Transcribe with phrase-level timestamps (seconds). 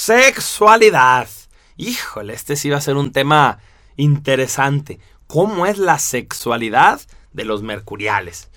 [0.00, 1.26] Sexualidad.
[1.76, 3.58] Híjole, este sí va a ser un tema
[3.96, 5.00] interesante.
[5.26, 7.00] ¿Cómo es la sexualidad
[7.32, 8.48] de los mercuriales?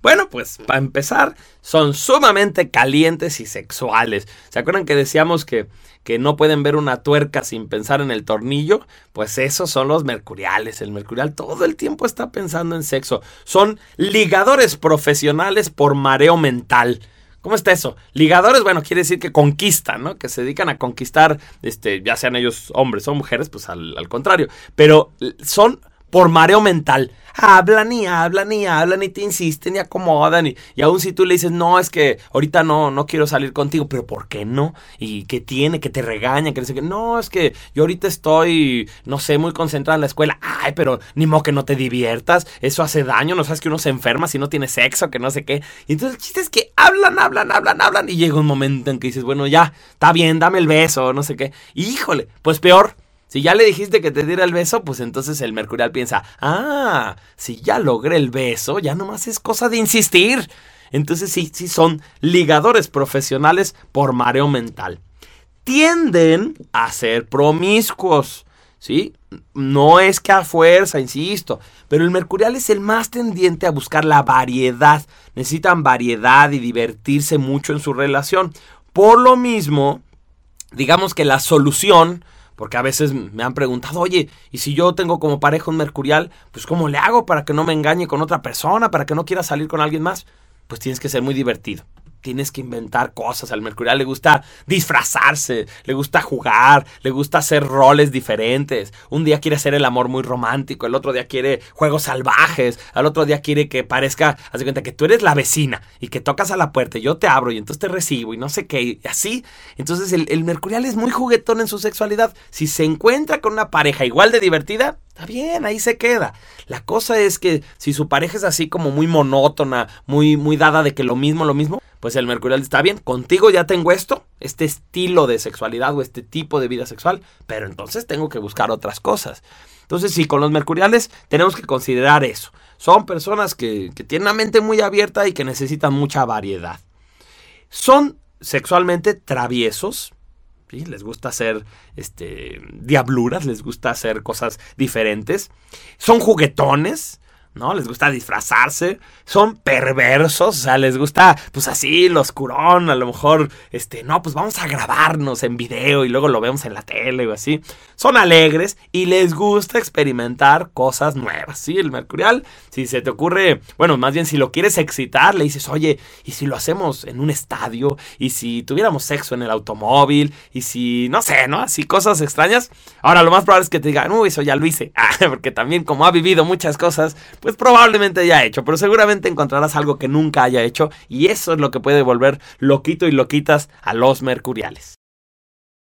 [0.00, 4.26] Bueno, pues para empezar, son sumamente calientes y sexuales.
[4.48, 5.68] ¿Se acuerdan que decíamos que,
[6.02, 8.80] que no pueden ver una tuerca sin pensar en el tornillo?
[9.12, 10.80] Pues esos son los mercuriales.
[10.80, 13.20] El mercurial todo el tiempo está pensando en sexo.
[13.44, 17.02] Son ligadores profesionales por mareo mental.
[17.46, 17.94] ¿Cómo está eso?
[18.12, 20.18] Ligadores, bueno, quiere decir que conquistan, ¿no?
[20.18, 24.08] Que se dedican a conquistar, este, ya sean ellos hombres o mujeres, pues al, al
[24.08, 24.48] contrario.
[24.74, 25.12] Pero
[25.44, 25.78] son
[26.16, 27.12] por mareo mental.
[27.34, 30.46] Hablan y hablan y hablan y te insisten y acomodan.
[30.46, 33.52] Y, y aún si tú le dices, no, es que ahorita no, no quiero salir
[33.52, 34.72] contigo, pero ¿por qué no?
[34.98, 35.78] ¿Y qué tiene?
[35.78, 39.96] Que te regaña, que dice no, es que yo ahorita estoy, no sé, muy concentrada
[39.96, 40.38] en la escuela.
[40.40, 42.46] Ay, pero ni modo que no te diviertas.
[42.62, 45.30] Eso hace daño, no sabes que uno se enferma si no tiene sexo, que no
[45.30, 45.62] sé qué.
[45.86, 48.08] Y entonces el chiste es que hablan, hablan, hablan, hablan.
[48.08, 51.22] Y llega un momento en que dices, bueno, ya, está bien, dame el beso, no
[51.22, 51.52] sé qué.
[51.74, 52.96] Híjole, pues peor
[53.36, 57.16] si ya le dijiste que te diera el beso, pues entonces el mercurial piensa, ah,
[57.36, 60.48] si ya logré el beso, ya nomás es cosa de insistir.
[60.90, 65.00] Entonces sí, sí son ligadores profesionales por mareo mental.
[65.64, 68.46] Tienden a ser promiscuos,
[68.78, 69.12] ¿sí?
[69.52, 74.06] No es que a fuerza, insisto, pero el mercurial es el más tendiente a buscar
[74.06, 75.04] la variedad.
[75.34, 78.54] Necesitan variedad y divertirse mucho en su relación.
[78.94, 80.00] Por lo mismo,
[80.72, 82.24] digamos que la solución
[82.56, 86.30] porque a veces me han preguntado, oye, ¿y si yo tengo como pareja un mercurial,
[86.50, 89.24] pues cómo le hago para que no me engañe con otra persona, para que no
[89.24, 90.26] quiera salir con alguien más?
[90.66, 91.84] Pues tienes que ser muy divertido
[92.26, 93.52] tienes que inventar cosas.
[93.52, 98.92] Al mercurial le gusta disfrazarse, le gusta jugar, le gusta hacer roles diferentes.
[99.10, 103.06] Un día quiere hacer el amor muy romántico, el otro día quiere juegos salvajes, al
[103.06, 106.20] otro día quiere que parezca, haz de cuenta que tú eres la vecina y que
[106.20, 108.66] tocas a la puerta y yo te abro y entonces te recibo y no sé
[108.66, 109.44] qué, y así.
[109.76, 112.34] Entonces el, el mercurial es muy juguetón en su sexualidad.
[112.50, 116.34] Si se encuentra con una pareja igual de divertida, Está bien, ahí se queda.
[116.66, 120.82] La cosa es que si su pareja es así como muy monótona, muy, muy dada
[120.82, 122.98] de que lo mismo, lo mismo, pues el mercurial está bien.
[122.98, 127.66] Contigo ya tengo esto, este estilo de sexualidad o este tipo de vida sexual, pero
[127.66, 129.42] entonces tengo que buscar otras cosas.
[129.82, 132.52] Entonces, sí, con los mercuriales tenemos que considerar eso.
[132.76, 136.78] Son personas que, tienen una mente muy abierta y que necesitan mucha variedad.
[137.70, 140.12] Son sexualmente traviesos,
[140.70, 141.64] les gusta hacer
[141.96, 145.50] este, diabluras, les gusta hacer cosas diferentes.
[145.98, 147.18] Son juguetones,
[147.56, 147.74] ¿no?
[147.74, 153.06] Les gusta disfrazarse, son perversos, o sea, les gusta, pues así, los curón, a lo
[153.06, 156.82] mejor, este, no, pues vamos a grabarnos en video y luego lo vemos en la
[156.82, 157.60] tele o así.
[157.96, 161.78] Son alegres y les gusta experimentar cosas nuevas, ¿sí?
[161.78, 165.68] El mercurial, si se te ocurre, bueno, más bien si lo quieres excitar, le dices,
[165.68, 167.96] oye, ¿y si lo hacemos en un estadio?
[168.18, 170.34] ¿Y si tuviéramos sexo en el automóvil?
[170.52, 171.60] ¿Y si, no sé, ¿no?
[171.60, 172.70] Así cosas extrañas.
[173.02, 175.50] Ahora, lo más probable es que te digan, uy, eso ya lo hice, ah, porque
[175.50, 177.16] también como ha vivido muchas cosas,
[177.46, 181.52] pues probablemente ya ha hecho, pero seguramente encontrarás algo que nunca haya hecho y eso
[181.52, 184.96] es lo que puede volver loquito y loquitas a los mercuriales.